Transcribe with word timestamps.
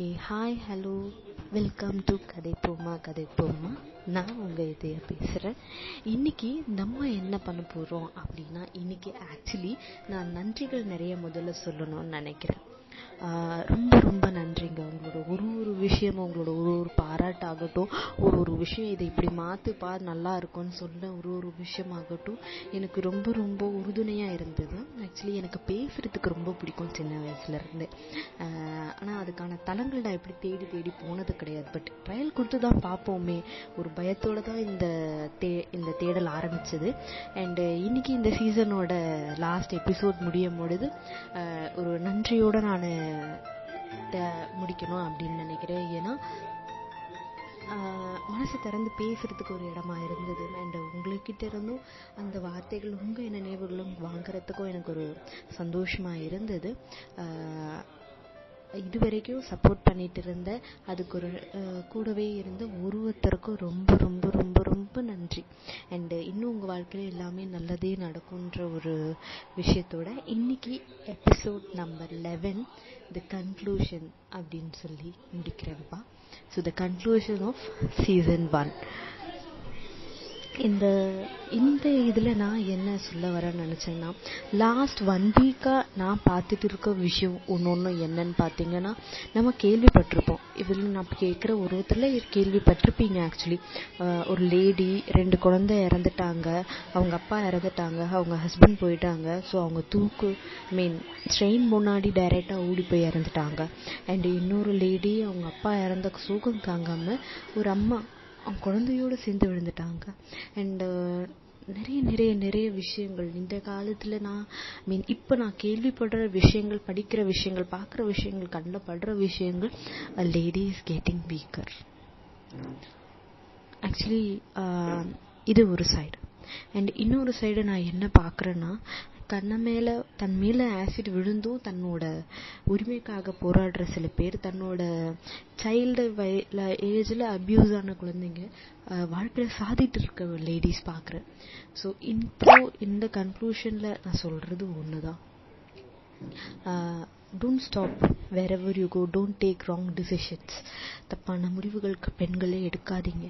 A 0.00 0.16
hi 0.30 0.56
hello 0.70 1.12
welcome 1.52 2.02
to 2.04 2.14
கதை 2.26 2.54
போமா 2.66 3.00
கதை 3.00 3.26
போமா 3.36 3.70
நான் 4.06 4.36
உங்கள் 4.36 4.68
இதய 4.68 4.96
பேசுகிறேன் 5.08 5.54
இன்னைக்கு 6.04 6.62
நம்ம 6.66 7.08
என்ன 7.08 7.38
பண்ண 7.38 7.62
போகிறோம் 7.62 8.10
அப்படின்னா 8.16 8.66
இன்னைக்கு 8.72 9.12
ஆக்சுவலி 9.32 9.78
நான் 10.08 10.32
நன்றிகள் 10.36 10.84
நிறைய 10.84 11.16
முதல்ல 11.16 11.54
சொல்லணும்னு 11.64 12.16
நினைக்கிறேன். 12.16 12.62
ரொம்ப 13.66 14.00
ரொம்ப 14.00 14.30
நன்றி. 14.30 14.65
விஷயம் 15.96 16.18
உங்களோட 16.22 16.50
ஒரு 16.60 16.70
ஒரு 16.80 16.90
பாராட்டாகட்டும் 17.00 17.92
ஒரு 18.24 18.36
ஒரு 18.40 18.52
விஷயம் 18.62 18.90
இதை 18.94 19.04
இப்படி 19.10 19.28
மாற்றுப்பா 19.38 19.90
நல்லா 20.08 20.32
இருக்கும்னு 20.40 20.74
சொல்ல 20.80 21.10
ஒரு 21.18 21.28
ஒரு 21.36 21.48
விஷயமாகட்டும் 21.60 22.36
எனக்கு 22.76 22.98
ரொம்ப 23.06 23.32
ரொம்ப 23.38 23.62
உறுதுணையாக 23.78 24.34
இருந்தது. 24.38 24.76
ஆக்சுவலி 25.04 25.34
எனக்கு 25.40 25.60
பேசுகிறதுக்கு 25.70 26.34
ரொம்ப 26.34 26.54
பிடிக்கும் 26.60 26.92
சின்ன 26.98 27.20
வயசுலேருந்து 27.22 27.88
ஆனால் 28.98 29.20
அதுக்கான 29.22 29.58
தளங்கள் 29.70 30.04
நான் 30.06 30.18
எப்படி 30.18 30.36
தேடி 30.44 30.68
தேடி 30.74 30.92
போனது 31.02 31.34
கிடையாது. 31.40 31.68
பட் 31.76 31.90
ட்ரையல் 32.06 32.36
கொடுத்து 32.36 32.60
தான் 32.66 32.84
பார்ப்போமே. 32.88 33.38
ஒரு 33.78 33.88
பயத்தோடு 33.98 34.42
தான் 34.50 34.62
இந்த 34.68 34.86
தே 35.42 35.52
இந்த 35.78 35.90
தேடல் 36.04 36.30
ஆரம்பிச்சது. 36.38 36.90
அண்டு 37.44 37.66
இன்னைக்கு 37.88 38.12
இந்த 38.20 38.32
சீசனோட 38.40 38.94
லாஸ்ட் 39.46 39.76
எபிசோட் 39.80 40.24
முடியும் 40.28 40.60
பொழுது 40.62 40.88
ஒரு 41.80 41.92
நன்றியோடு 42.08 42.60
நான் 42.70 42.90
முடிக்கணும் 44.14 45.06
அப்படின்னு 45.06 45.42
நினைக்கிறேன். 45.44 45.86
ஏன்னா 45.98 46.14
மனசு 48.28 48.58
திறந்து 48.62 48.90
பேசுறதுக்கு 48.98 49.52
ஒரு 49.52 49.64
இடமா 49.70 49.96
இருந்தது. 50.04 50.44
அண்ட் 50.60 50.76
உங்ககிட்ட 50.94 51.46
இருந்தும் 51.46 51.80
அந்த 52.16 52.40
வார்த்தைகள் 52.40 52.94
உங்க 53.02 53.22
நினைவுகளும் 53.22 53.94
வாங்குறதுக்கும் 54.04 54.70
எனக்கு 54.72 54.92
ஒரு 54.92 55.06
சந்தோஷமா 55.58 56.12
இருந்தது. 56.28 56.76
இது 58.80 58.98
வரைக்கும் 58.98 59.42
சப்போர்ட் 59.50 59.86
பண்ணிட்டு 59.88 60.20
இருந்த 60.24 60.50
அதுக்கு 60.90 61.14
ஒரு 61.18 61.30
கூடவே 61.92 62.26
இருந்த 62.40 62.64
ஒருத்தருக்கும் 62.86 63.62
ரொம்ப 63.66 63.96
ரொம்ப 64.04 64.30
ரொம்ப 64.30 64.62
ரொம்ப 64.70 65.02
நன்றி. 65.10 65.42
அண்டு 65.94 66.18
இன்னும் 66.30 66.50
உங்கள் 66.52 66.70
வாழ்க்கையில் 66.72 67.12
எல்லாமே 67.12 67.44
நல்லதே 67.54 67.92
நடக்கும்ன்ற 68.04 68.60
ஒரு 68.76 68.94
விஷயத்தோட 69.60 70.08
இன்னைக்கு 70.34 70.74
episode 71.14 71.66
number 71.74 72.14
eleven 72.26 72.62
the 73.16 73.22
conclusion 73.34 74.06
அப்படின்னு 74.38 74.74
சொல்லி 74.82 75.10
முடிக்கிறேன்ப்பா. 75.36 76.00
So 76.52 76.60
the 76.68 76.72
conclusion 76.82 77.42
of 77.50 77.64
season 78.02 78.46
one 78.60 78.72
இந்த 80.58 80.86
இந்த 81.50 81.88
இதில் 81.88 82.36
நான் 82.36 82.66
என்ன 82.66 82.96
சொல்ல 82.96 83.26
வரேன்னு 83.28 83.64
நினச்சேன்னா 83.64 84.08
லாஸ்ட் 84.52 85.02
ஒன் 85.02 85.32
வீக்காக 85.36 85.86
நான் 85.96 86.20
பார்த்துட்டு 86.30 86.64
இருக்க 86.64 86.90
விஷயம் 86.92 87.40
ஒன்று 87.46 87.70
ஒன்று 87.70 87.90
என்னன்னு 88.06 88.34
பார்த்தீங்கன்னா 88.38 88.92
நம்ம 89.32 89.52
கேள்விப்பட்டிருப்போம். 89.62 90.40
இதில் 90.56 90.78
நான் 90.78 91.06
கேட்குற 91.20 91.50
ஒரு 91.60 91.76
ஒருத்தரில் 91.76 92.22
கேள்விப்பட்டிருப்பீங்க 92.34 93.28
ஆக்சுவலி 93.28 93.58
ஒரு 94.26 94.40
லேடி 94.40 95.04
ரெண்டு 95.06 95.38
குழந்தை 95.38 95.76
இறந்துட்டாங்க 95.78 96.64
அவங்க 96.92 97.14
அப்பா 97.14 97.38
இறந்துட்டாங்க 97.40 98.08
அவங்க 98.10 98.38
ஹஸ்பண்ட் 98.46 98.80
போயிட்டாங்க 98.80 99.42
ஸோ 99.52 99.56
அவங்க 99.56 99.82
தூக்கு 99.88 100.36
மீன் 100.70 100.98
ட்ரெயின் 101.38 101.66
முன்னாடி 101.72 102.10
டைரெக்டாக 102.20 102.68
ஓடி 102.70 102.82
போய் 102.82 103.02
இறந்துட்டாங்க. 103.02 103.66
அண்ட் 104.06 104.24
இன்னொரு 104.24 104.72
லேடி 104.72 105.22
அவங்க 105.22 105.46
அப்பா 105.46 105.74
இறந்த 105.76 106.10
சோகம் 106.16 106.60
தாங்காமல் 106.60 107.18
ஒரு 107.56 107.70
அம்மா 107.70 108.00
அவங்க 108.46 108.60
குழந்தையோடு 108.66 109.16
சேர்ந்து 109.24 109.46
விழுந்துட்டாங்க. 109.50 110.06
அண்டு 110.60 110.86
uh, 110.88 111.24
நிறைய 111.74 111.98
நிறைய 112.02 112.32
நிறைய 112.34 112.66
விஷயங்கள். 112.70 113.28
இந்த 113.34 113.54
காலத்தில் 113.60 114.16
நான் 114.20 114.44
மீன் 114.84 115.02
இப்போ 115.06 115.36
நான் 115.36 115.56
கேள்விப்படுற 115.62 116.20
விஷயங்கள் 116.30 116.86
படிக்கிற 116.86 117.20
விஷயங்கள் 117.24 117.66
பார்க்குற 117.70 118.04
விஷயங்கள் 118.04 118.52
கண்ணில் 118.56 118.86
படுற 118.88 119.14
விஷயங்கள் 119.16 119.72
lady 120.34 120.62
is 120.72 120.84
getting 120.90 121.24
weaker 121.32 121.74
actually 123.82 124.22
இது 125.46 125.62
ஒரு 125.70 125.84
சைடு 125.94 126.18
அண்ட் 126.72 126.90
இன்னொரு 127.04 127.32
சைடு 127.40 127.62
நான் 127.64 127.88
என்ன 127.92 128.04
பார்க்குறேன்னா 128.20 128.72
தன்னை 129.32 129.56
மேலே 129.66 129.92
தன் 130.20 130.36
மேலே 130.42 130.64
ஆசிட் 130.80 131.08
விழுந்தும் 131.16 131.62
தன்னோட 131.68 132.04
உரிமைக்காக 132.72 133.32
போராடுற 133.42 133.84
சில 133.94 134.06
பேர் 134.18 134.36
தன்னோட 134.46 134.82
சைல்டு 135.62 136.04
வயல 136.18 136.66
ஏஜில் 136.90 137.24
அப்யூஸ் 137.34 137.72
ஆன 137.78 137.94
குழந்தைங்க 138.02 138.42
வாழ்க்கையில் 139.14 139.56
சாதிட்டு 139.60 140.00
இருக்க 140.02 140.24
லேடிஸ் 140.48 140.82
பார்க்குறேன். 140.90 141.26
ஸோ 141.80 141.86
இப்போ 142.12 142.54
இந்த 142.86 143.04
கன்க்ளூஷனில் 143.18 144.00
நான் 144.04 144.22
சொல்கிறது 144.24 144.64
ஒன்று 144.80 145.00
தான் 145.08 145.20
don't 147.42 147.64
stop 147.68 147.96
wherever 148.56 148.78
you 148.82 148.88
go 148.96 149.02
don't 149.16 149.40
take 149.44 149.64
wrong 149.70 149.88
decisions 150.00 150.58
தப்பான 151.12 151.50
முடிவுகளுக்கு 151.56 152.12
பெண்களே 152.22 152.60
எடுக்காதீங்க. 152.68 153.28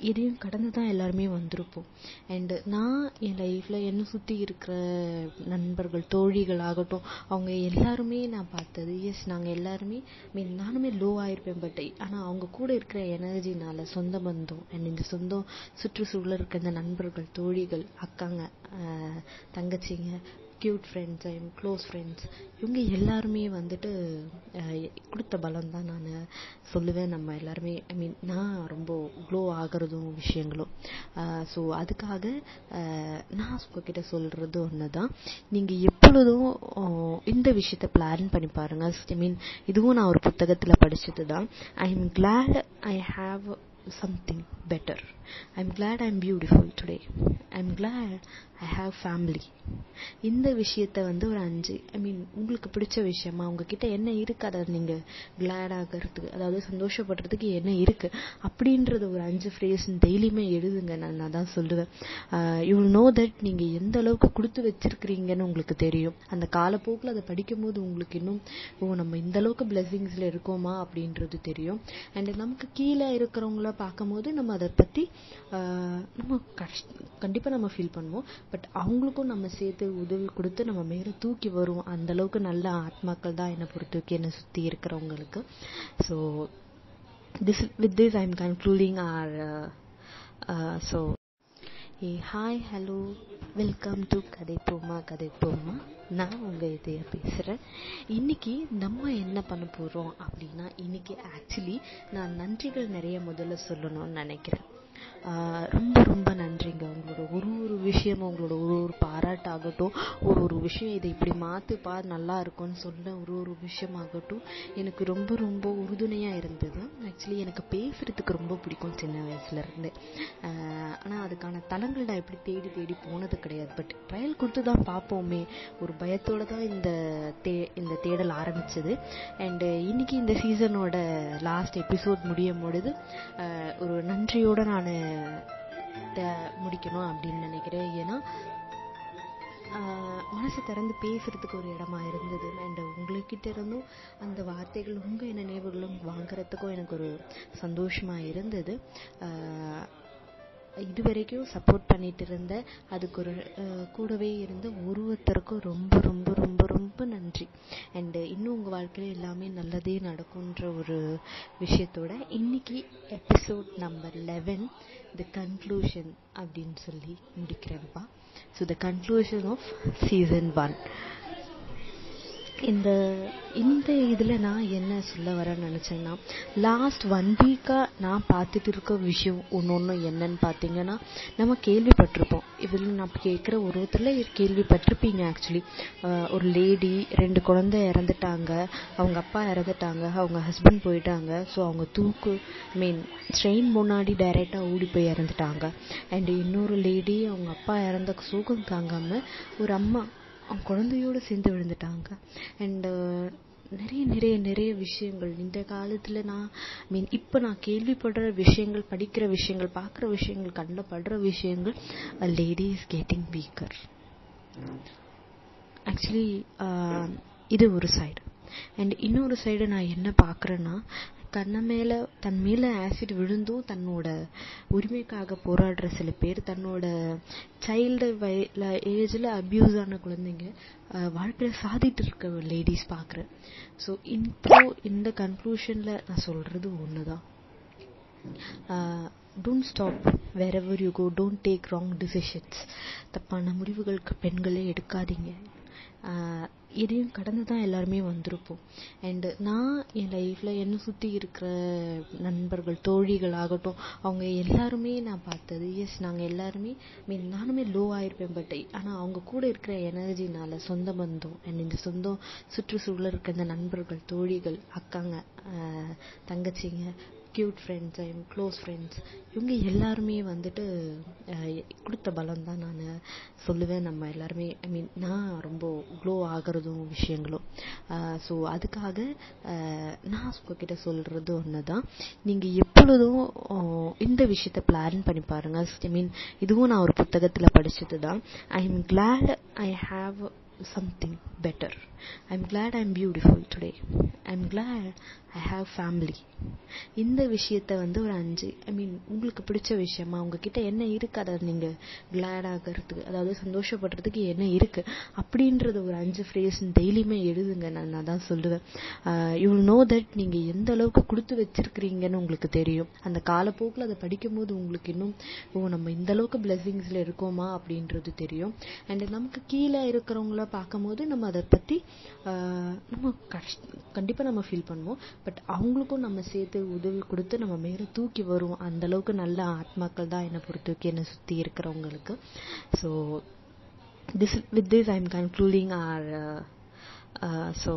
இதையும் 0.00 0.38
கடந்து 0.38 0.70
தான் 0.70 0.86
எல்லாருமே 0.86 1.26
வந்திருப்போம். 1.26 1.86
அண்டு 2.28 2.62
நான் 2.66 3.12
என் 3.20 3.38
லைஃப்பில் 3.38 3.84
என்னை 3.84 4.04
சுற்றி 4.04 4.38
இருக்கிற 4.38 4.74
நண்பர்கள் 5.46 6.08
தோழிகள் 6.08 6.58
ஆகட்டும் 6.58 7.00
அவங்க 7.28 7.52
எல்லாருமே 7.52 8.26
நான் 8.26 8.52
பார்த்தது 8.52 9.04
எஸ் 9.04 9.26
நாங்கள் 9.26 9.54
எல்லாருமே 9.54 10.02
மீன் 10.32 10.60
நானுமே 10.60 10.92
லோ 10.92 11.10
ஆகிருப்பேன் 11.18 11.60
பட் 11.60 11.92
ஆனால் 11.98 12.22
அவங்க 12.22 12.46
கூட 12.46 12.74
இருக்கிற 12.74 13.02
எனர்ஜினால் 13.18 13.82
சொந்த 13.82 14.18
பந்தம் 14.18 14.64
அண்ட் 14.72 14.86
இந்த 14.86 15.02
சொந்தம் 15.02 15.46
சுற்றுச்சூழல் 15.74 16.32
இருக்க 16.32 16.58
இந்த 16.58 16.70
நண்பர்கள் 16.70 17.32
தோழிகள் 17.32 17.86
அக்காங்க 18.00 18.42
தங்கச்சிங்க 19.54 20.12
cute 20.62 20.86
friends 20.90 21.26
I'm 21.30 21.48
close 21.58 21.84
friends 21.88 22.24
இவங்க 22.60 22.78
எல்லாருமே 22.96 23.42
வந்துட்டு 23.56 23.90
கொடுத்த 25.10 25.34
பலம் 25.44 25.72
தான் 25.74 25.88
நான் 25.90 26.28
சொல்லுவேன். 26.72 27.10
நம்ம 27.14 27.34
எல்லாருமே 27.40 27.74
ஐ 27.92 27.96
மீன் 28.00 28.14
நான் 28.30 28.54
ரொம்ப 28.72 28.92
க்ளோ 29.28 29.40
ஆகிறதும் 29.60 30.08
விஷயங்களும். 30.20 30.70
ஸோ 31.52 31.60
அதுக்காக 31.80 32.24
நான் 33.40 33.58
உங்ககிட்ட 33.66 34.02
சொல்கிறது 34.12 34.60
ஒன்று 34.64 34.88
தான் 34.98 35.12
நீங்கள் 35.56 35.84
எப்பொழுதும் 35.90 36.48
இந்த 37.34 37.48
விஷயத்தை 37.60 37.90
பிளான் 37.98 38.32
பண்ணி 38.36 38.50
பாருங்கள் 38.60 39.02
ஐ 39.16 39.18
மீன் 39.24 39.36
இதுவும் 39.72 39.96
நான் 39.98 40.12
ஒரு 40.14 40.22
புத்தகத்தில் 40.28 40.82
படிச்சது 40.84 41.26
தான் 41.34 41.48
I 41.86 41.88
am 41.96 42.10
glad 42.20 42.58
I 42.94 42.96
have 43.14 43.46
something 44.00 44.44
better 44.72 45.04
I'm 45.60 45.72
glad 45.78 46.04
I'm 46.08 46.20
beautiful 46.26 46.72
today 46.80 46.98
I'm 47.60 47.72
glad 47.80 48.24
I 48.64 48.66
have 48.78 48.94
family 49.02 49.44
இந்த 50.28 50.48
விஷயத்த 50.60 50.98
வந்து 51.08 51.24
ஒரு 51.30 51.40
அஞ்சு 51.48 51.74
ஐ 51.96 51.98
மீன் 52.04 52.18
உங்களுக்கு 52.38 52.68
பிடிச்ச 52.74 53.02
விஷயமா 53.02 53.44
உங்ககிட்ட 53.50 53.86
என்ன 53.96 54.08
இருக்கு? 54.22 54.44
அதை 54.48 54.60
நீங்கள் 54.74 55.00
கிளாட் 55.40 55.74
ஆகிறதுக்கு 55.78 56.32
அதாவது 56.36 56.58
சந்தோஷப்படுறதுக்கு 56.68 57.48
என்ன 57.58 57.70
இருக்கு? 57.84 58.08
அப்படின்றத 58.48 59.04
ஒரு 59.14 59.22
அஞ்சு 59.28 59.50
ஃப்ரேஸ் 59.54 59.86
டெய்லியுமே 60.04 60.44
எழுதுங்க. 60.58 60.96
நான் 61.02 61.18
நான் 61.20 61.34
தான் 61.38 61.50
சொல்லுவேன் 61.54 61.90
யூ 62.70 62.76
நோ 62.98 63.04
தட் 63.18 63.38
நீங்கள் 63.48 63.72
எந்த 63.80 63.96
அளவுக்கு 64.02 64.30
கொடுத்து 64.38 64.62
வச்சிருக்கிறீங்கன்னு 64.68 65.46
உங்களுக்கு 65.48 65.76
தெரியும். 65.86 66.16
அந்த 66.34 66.46
காலப்போக்கில் 66.58 67.12
அதை 67.14 67.24
படிக்கும்போது 67.30 67.80
உங்களுக்கு 67.86 68.18
இன்னும் 68.22 68.40
ஓ 68.80 68.94
நம்ம 69.02 69.16
இந்த 69.24 69.38
அளவுக்கு 69.42 69.66
பிளெஸிங்ஸில் 69.72 70.28
இருக்கோமா? 70.32 70.74
அப்படின்றது 70.84 71.38
தெரியும். 71.50 71.80
அண்ட் 72.14 72.32
நமக்கு 72.42 72.68
கீழே 72.80 73.08
இருக்கிறவங்கள 73.18 73.72
பார்க்கும்போது 73.84 74.28
நம்ம 74.32 74.52
அதை 74.52 74.70
பற்றி 74.82 75.04
நம்ம 76.18 76.38
கஷ்ட 76.60 77.08
கண்டிப்பாக 77.22 77.54
நம்ம 77.54 77.70
ஃபீல் 77.74 77.94
பண்ணுவோம். 77.96 78.26
பட் 78.52 78.66
அவங்களுக்கும் 78.82 79.30
நம்ம 79.32 79.50
சேர்த்து 79.58 79.86
உதவி 80.04 80.28
கொடுத்து 80.38 80.68
நம்ம 80.70 80.84
மேலே 80.92 81.12
தூக்கி 81.24 81.50
வருவோம் 81.58 81.90
அந்தளவுக்கு 81.94 82.40
நல்ல 82.50 82.66
ஆத்மாக்கள் 82.86 83.38
தான் 83.40 83.52
என்னை 83.56 83.68
பொறுத்த 83.74 83.94
வரைக்கும் 83.98 84.18
என்னை 84.20 84.32
சுற்றி 84.38 84.62
இருக்கிறவங்களுக்கு. 84.70 85.42
So 86.08 86.16
this 87.48 87.64
with 87.82 87.96
this 88.02 88.18
I 88.22 88.24
am 88.28 88.38
concluding 88.44 89.00
are 89.12 89.36
so 90.90 91.00
A 92.06 92.10
hi 92.30 92.58
hello 92.70 93.00
welcome 93.60 94.02
to 94.12 94.18
கதை 94.34 94.56
போமா 94.68 94.96
கதை 95.10 95.28
போமா 95.42 95.74
நான் 96.18 96.34
உங்கள் 96.48 96.74
இதய 96.74 97.00
பேசுகிறேன் 97.12 97.62
இன்னைக்கு 98.16 98.54
நம்ம 98.82 99.10
என்ன 99.22 99.38
பண்ண 99.50 99.64
போகிறோம் 99.78 100.12
அப்படின்னா 100.24 100.66
இன்னைக்கு 100.84 101.14
ஆக்சுவலி 101.32 101.76
நான் 102.16 102.38
நன்றிகள் 102.42 102.94
நிறைய 102.96 103.18
முதல்ல 103.28 103.56
சொல்லணும்னு 103.68 104.18
நினைக்கிறேன். 104.22 104.66
ரொம்ப 105.70 106.02
ரொம்ப 106.02 106.34
நன்றிங்க. 106.34 106.84
உங்களோட 106.94 107.22
ஒரு 107.30 107.62
ஒரு 107.62 107.76
விஷயமும் 107.80 108.28
உங்களோட 108.30 108.54
ஒரு 108.64 108.82
ஒரு 108.82 108.94
ஆகட்டும் 109.54 109.94
ஒரு 110.28 110.40
ஒரு 110.46 110.56
விஷயம் 110.66 110.94
இதை 110.98 111.08
இப்படி 111.14 111.32
மாற்றுப்பா 111.44 111.94
நல்லா 112.12 112.36
இருக்கும்னு 112.44 112.78
சொன்ன 112.84 113.14
ஒரு 113.22 113.32
ஒரு 113.40 113.52
விஷயமாகட்டும் 113.66 114.42
எனக்கு 114.80 115.02
ரொம்ப 115.12 115.36
ரொம்ப 115.44 115.66
உறுதுணையாக 115.82 116.40
இருந்தது. 116.42 116.82
ஆக்சுவலி 117.08 117.38
எனக்கு 117.44 117.64
பேசுறதுக்கு 117.74 118.36
ரொம்ப 118.38 118.54
பிடிக்கும் 118.64 118.96
சின்ன 119.02 119.24
வயசுலேருந்தே 119.28 119.92
ஆனால் 121.02 121.24
அதுக்கான 121.26 121.62
தளங்கள் 121.72 122.08
நான் 122.10 122.22
எப்படி 122.22 122.38
தேடி 122.48 122.70
தேடி 122.76 122.96
போனது 123.06 123.38
கிடையாது. 123.46 123.70
பட் 123.78 123.92
ட்ரையல் 124.10 124.38
கொடுத்து 124.40 124.62
தான் 124.70 124.86
பார்ப்போமே. 124.90 125.42
ஒரு 125.82 125.92
பயத்தோடு 126.02 126.46
தான் 126.52 126.66
இந்த 126.72 126.90
தே 127.46 127.54
இந்த 127.82 127.94
தேடல் 128.06 128.32
ஆரம்பிச்சது. 128.40 128.94
அண்டு 129.46 129.68
இன்னைக்கு 129.90 130.16
இந்த 130.22 130.34
சீசனோட 130.42 130.96
லாஸ்ட் 131.48 131.78
எபிசோட் 131.84 132.28
முடியும் 132.30 132.62
பொழுது 132.64 132.92
ஒரு 133.84 133.96
நன்றியோடு 134.10 134.64
நான் 134.72 134.92
முடிக்கணும் 136.64 137.08
அப்படின்னு 137.08 137.40
நினைக்கிறேன். 137.48 137.88
ஏன்னா 138.02 138.16
மனசை 140.36 140.60
திறந்து 140.66 140.94
பேசுறதுக்கு 141.02 141.56
ஒரு 141.60 141.68
இடமா 141.76 142.00
இருந்தது. 142.10 142.48
அண்ட் 142.64 142.80
உங்ககிட்ட 142.88 143.46
இருந்தும் 143.54 143.86
அந்த 144.26 144.40
வார்த்தைகள் 144.50 145.02
உங்கள் 145.08 145.38
நினைவுகளும் 145.40 145.96
வாங்குறதுக்கும் 146.10 146.74
எனக்கு 146.76 146.96
ஒரு 146.98 147.10
சந்தோஷமா 147.62 148.16
இருந்தது. 148.32 148.74
இது 150.84 151.02
வரைக்கும் 151.04 151.46
சப்போர்ட் 151.52 151.90
பண்ணிட்டு 151.90 152.24
இருந்த 152.28 152.54
அதுக்கு 152.94 153.18
ஒரு 153.22 153.34
கூடவே 153.96 154.30
இருந்த 154.38 154.66
ஒருத்தருக்கும் 154.88 155.62
ரொம்ப 155.68 156.00
ரொம்ப 156.08 156.32
ரொம்ப 156.40 156.64
ரொம்ப 156.74 157.04
நன்றி. 157.12 157.46
அண்டு 157.98 158.20
இன்னும் 158.34 158.54
உங்கள் 158.56 158.74
வாழ்க்கையில் 158.76 159.14
எல்லாமே 159.16 159.46
நல்லதே 159.58 159.94
நடக்கும்ன்ற 160.08 160.64
ஒரு 160.80 160.98
விஷயத்தோட 161.62 162.12
இன்னைக்கு 162.38 162.78
episode 163.18 163.70
number 163.84 164.18
eleven 164.30 164.66
the 165.18 165.26
conclusion 165.38 166.12
அப்படின்னு 166.40 166.78
சொல்லி 166.86 167.16
முடிக்கிறேன்ப்பா. 167.40 168.04
So 168.58 168.64
the 168.64 168.76
conclusion 168.84 169.46
of 169.50 169.66
season 170.08 170.50
one 170.56 170.76
இந்த 172.62 172.90
இந்த 173.54 173.92
இதில் 173.92 174.40
நான் 174.40 174.70
என்ன 174.70 175.00
சொல்ல 175.00 175.30
வரேன்னு 175.32 175.66
நினச்சேன்னா 175.66 176.12
லாஸ்ட் 176.56 177.06
ஒன் 177.06 177.36
வீக்காக 177.44 177.86
நான் 178.00 178.24
பார்த்துட்டு 178.32 178.66
இருக்க 178.66 178.94
விஷயம் 178.94 179.44
ஒன்று 179.50 179.74
ஒன்று 179.74 179.94
என்னன்னு 180.10 180.38
பார்த்தீங்கன்னா 180.42 180.96
நம்ம 181.36 181.56
கேள்விப்பட்டிருப்போம். 181.64 182.42
இதில் 182.60 182.86
நான் 182.86 183.10
கேட்குற 183.22 183.54
ஒரு 183.62 183.80
ஒருத்தரில் 183.80 184.26
கேள்விப்பட்டிருப்பீங்க 184.36 185.32
ஆக்சுவலி 185.32 185.62
ஒரு 186.30 186.44
லேடி 186.44 187.06
ரெண்டு 187.10 187.42
குழந்தை 187.42 187.80
இறந்துட்டாங்க 187.80 188.68
அவங்க 188.96 189.18
அப்பா 189.18 189.42
இறந்துட்டாங்க 189.44 190.12
அவங்க 190.12 190.42
ஹஸ்பண்ட் 190.48 190.84
போயிட்டாங்க 190.84 191.44
ஸோ 191.54 191.58
அவங்க 191.58 191.84
தூக்கு 191.92 192.40
மீன் 192.74 193.02
ட்ரெயின் 193.42 193.70
முன்னாடி 193.76 194.14
டைரெக்டாக 194.24 194.72
ஓடி 194.74 194.84
போய் 194.84 195.12
இறந்துட்டாங்க. 195.12 195.70
அண்ட் 196.10 196.28
இன்னொரு 196.28 196.74
லேடி 196.76 197.24
அவங்க 197.26 197.50
அப்பா 197.50 197.78
இறந்த 197.80 198.14
சோகம் 198.18 198.64
தாங்காமல் 198.64 199.22
ஒரு 199.58 199.72
அம்மா 199.72 200.04
அவங்க 200.48 200.62
குழந்தையோடு 200.70 201.20
சேர்ந்து 201.28 201.50
விழுந்துட்டாங்க. 201.54 202.08
அண்டு 202.58 202.90
uh, 202.92 203.26
நிறைய 203.72 204.02
நிறைய 204.06 204.34
நிறைய 204.38 204.70
விஷயங்கள். 204.74 205.32
இந்த 205.38 205.60
காலத்தில் 205.72 206.18
நான் 206.24 206.48
மீன் 206.88 207.08
இப்போ 207.10 207.36
நான் 207.38 207.64
கேள்விப்படுற 207.66 208.26
விஷயங்கள் 208.34 208.90
படிக்கிற 208.90 209.24
விஷயங்கள் 209.28 209.70
பார்க்குற 209.74 210.06
விஷயங்கள் 210.08 210.56
கண்ணில் 210.58 210.90
படுற 210.90 211.16
விஷயங்கள் 211.20 211.76
lady 212.38 212.66
is 212.76 212.86
getting 212.94 213.26
weaker 213.36 213.76
actually 215.86 216.28
இது 217.50 217.66
ஒரு 217.74 217.88
சைடு 217.98 218.22
அண்ட் 218.76 218.94
இன்னொரு 218.98 219.36
சைடு 219.44 219.66
நான் 219.66 219.92
என்ன 219.96 220.08
பார்க்குறேன்னா 220.22 220.76
தன்னை 221.36 221.60
மேல 221.70 221.92
தன் 222.24 222.38
மேல 222.44 222.66
ஆசிட் 222.84 223.12
விழுந்தும் 223.20 223.66
தன்னோட 223.70 224.06
உரிமைக்காக 224.76 225.36
போராடுற 225.46 225.86
சில 225.96 226.10
பேர் 226.22 226.38
தன்னோட 226.50 226.84
சைல்டு 227.66 228.08
ஏஜ்ல 228.94 229.26
அபியூஸ் 229.40 229.76
ஆன 229.82 229.98
குழந்தைங்க 230.04 230.46
வாழ்க்கையில 231.16 231.56
சாதிட்டு 231.62 232.04
இருக்க 232.06 232.28
லேடிஸ் 232.52 232.86
பாக்குறேன் 232.94 233.30
ஸோ 233.84 233.92
இப்போ 234.16 234.58
இந்த 234.90 235.10
கன்க்ளூஷன்ல 235.22 235.92
நான் 236.08 236.24
சொல்றது 236.28 236.70
ஒண்ணுதான். 236.84 237.24
Don't 239.44 239.68
stop 239.70 240.06
wherever 240.60 240.82
you 240.84 240.90
go 241.00 241.06
don't 241.18 241.42
take 241.48 241.66
wrong 241.72 241.92
decisions 242.02 242.60
தப்பான 243.14 243.52
முடிவுகளுக்கு 243.58 244.14
பெண்களே 244.24 244.62
எடுக்காதீங்க. 244.72 245.32
இதையும் 246.74 247.12
கடந்து 247.12 247.44
தான் 247.44 247.60
எல்லாருமே 247.60 248.00
வந்திருப்போம். 248.00 248.58
அண்டு 249.02 249.28
நான் 249.38 249.84
என் 249.92 250.10
லைஃப்பில் 250.10 250.58
என்னை 250.58 250.78
சுற்றி 250.78 251.10
இருக்கிற 251.10 251.46
நண்பர்கள் 252.18 252.80
தோழிகள் 252.80 253.32
ஆகட்டும் 253.32 253.80
அவங்க 254.02 254.24
எல்லாருமே 254.42 255.00
நான் 255.00 255.24
பார்த்தது 255.24 255.76
எஸ் 255.76 255.96
நாங்கள் 256.00 256.28
எல்லாருமே 256.28 256.72
மீன் 257.06 257.32
நானுமே 257.32 257.64
லோ 257.72 257.84
ஆயிருப்பேன் 257.98 258.34
பட் 258.34 258.54
ஆனால் 258.72 258.96
அவங்க 258.96 259.20
கூட 259.24 259.46
இருக்கிற 259.46 259.76
எனர்ஜினால் 259.90 260.56
சொந்த 260.68 260.92
பந்தம் 260.92 261.36
அண்ட் 261.46 261.60
இந்த 261.60 261.76
சொந்தம் 261.76 262.20
சுற்றுச்சூழல் 262.48 263.06
இருக்க 263.06 263.32
இந்த 263.32 263.44
நண்பர்கள் 263.44 264.06
தோழிகள் 264.06 264.58
அக்காங்க 264.74 265.16
தங்கச்சிங்க 266.28 266.84
cute 267.36 267.60
friends 267.62 268.00
I'm 268.04 268.20
close 268.32 268.58
friends 268.62 268.98
இவங்க 269.32 269.52
எல்லாருமே 269.70 270.16
வந்துட்டு 270.30 270.64
கொடுத்த 271.84 272.10
பலம் 272.10 272.46
தான் 272.48 272.62
நான் 272.64 273.00
சொல்லுவேன் 273.46 273.86
நம்ம 273.88 274.08
எல்லாருமே 274.08 274.46
ஐ 274.62 274.68
மீன் 274.68 274.88
நான் 274.96 275.26
ரொம்ப 275.40 275.64
க்ளோ 276.02 276.14
ஆகிறதும் 276.28 276.80
விஷயங்களும் 276.94 277.44
ஸோ 278.26 278.36
அதுக்காக 278.54 278.98
நான் 280.14 280.32
உங்ககிட்ட 280.32 280.76
சொல்கிறது 280.86 281.34
ஒன்று 281.36 281.62
தான் 281.64 281.84
நீங்கள் 282.22 282.56
எப்பொழுதும் 282.64 283.20
இந்த 283.98 284.24
விஷயத்த 284.34 284.62
பிளான் 284.70 285.06
பண்ணி 285.08 285.24
பாருங்கள் 285.26 285.76
ஐ 285.88 285.92
மீன் 285.98 286.10
இதுவும் 286.38 286.72
நான் 286.72 286.84
ஒரு 286.86 286.96
புத்தகத்தில் 287.02 287.54
படித்தது 287.58 287.98
தான் 287.98 288.20
I 288.60 288.62
am 288.64 288.82
glad 288.92 289.30
I 289.60 289.70
have 289.86 290.18
something 290.64 291.18
better. 291.38 291.70
I'm 292.30 292.42
glad 292.44 292.74
I'm 292.74 292.92
beautiful 292.92 293.44
today. 293.50 293.74
I'm 294.26 294.48
glad 294.48 294.94
I 295.34 295.38
have 295.40 295.66
family. 295.70 296.16
இந்த 297.02 297.22
விஷயத்த 297.36 297.78
வந்து 297.82 297.98
ஒரு 298.04 298.14
அஞ்சு 298.22 298.48
ஐ 298.70 298.74
மீன் 298.78 298.94
உங்களுக்கு 299.12 299.42
பிடிச்ச 299.48 299.76
விஷயமா 299.84 300.20
உங்ககிட்ட 300.24 300.60
என்ன 300.70 300.82
இருக்கு 300.96 301.20
அதை 301.22 301.34
நீங்க 301.50 301.68
கிளாட் 302.12 302.48
ஆகிறதுக்கு 302.52 303.06
அதாவது 303.10 303.34
சந்தோஷப்படுறதுக்கு 303.44 304.22
என்ன 304.32 304.44
இருக்கு 304.58 304.84
அப்படின்றது 305.20 305.78
ஒரு 305.88 305.96
அஞ்சு 306.02 306.22
ஃப்ரேஸ் 306.28 306.60
டெய்லியுமே 306.78 307.18
எழுதுங்க. 307.32 307.66
நான் 307.76 307.92
நான் 307.94 308.08
தான் 308.10 308.24
சொல்லுவேன் 308.28 308.62
யூ 309.42 309.50
நோ 309.70 309.78
தட் 309.92 310.10
நீங்க 310.20 310.36
எந்த 310.52 310.70
அளவுக்கு 310.76 311.02
கொடுத்து 311.06 311.34
வச்சிருக்கிறீங்கன்னு 311.42 312.20
உங்களுக்கு 312.22 312.48
தெரியும். 312.58 312.90
அந்த 313.06 313.18
காலப்போக்கில் 313.30 313.86
அதை 313.86 313.96
படிக்கும்போது 314.04 314.52
உங்களுக்கு 314.60 314.92
இன்னும் 314.94 315.14
ஓ 315.52 315.68
நம்ம 315.74 315.90
இந்த 315.98 316.10
அளவுக்கு 316.14 316.38
பிளெஸிங்ஸ்ல 316.46 316.98
இருக்கோமா 317.06 317.46
அப்படின்றது 317.58 318.12
தெரியும். 318.22 318.54
அண்ட் 318.88 319.04
நமக்கு 319.16 319.40
கீழே 319.52 319.82
இருக்கிறவங்கள 319.92 320.44
பார்க்கும்போது 320.56 321.02
நம்ம 321.12 321.26
அதை 321.32 321.42
பத்தி 321.54 321.78
நம்ம 322.92 323.12
கண்டிப்பாக 323.98 324.28
நம்ம 324.28 324.42
ஃபீல் 324.48 324.68
பண்ணுவோம். 324.70 324.98
பட் 325.26 325.40
அவங்களுக்கும் 325.56 326.04
நம்ம 326.06 326.22
சேர்த்து 326.32 326.60
உதவி 326.76 327.00
கொடுத்து 327.12 327.40
நம்ம 327.44 327.56
மேலே 327.66 327.86
தூக்கி 327.98 328.24
வருவோம் 328.32 328.64
அந்த 328.68 328.84
அளவுக்கு 328.90 329.14
நல்ல 329.22 329.38
ஆத்மாக்கள் 329.60 330.12
தான் 330.14 330.26
என்னை 330.28 330.42
பொறுத்தவரைக்கும் 330.48 330.92
என்னை 330.92 331.04
சுற்றி 331.12 331.36
இருக்கிறவங்களுக்கு. 331.44 332.16
So 332.80 332.90
this 334.22 334.36
with 334.56 334.70
this 334.74 334.92
I 334.94 334.98
am 335.02 335.10
concluding 335.18 335.72
are 335.84 336.10
so 337.64 337.72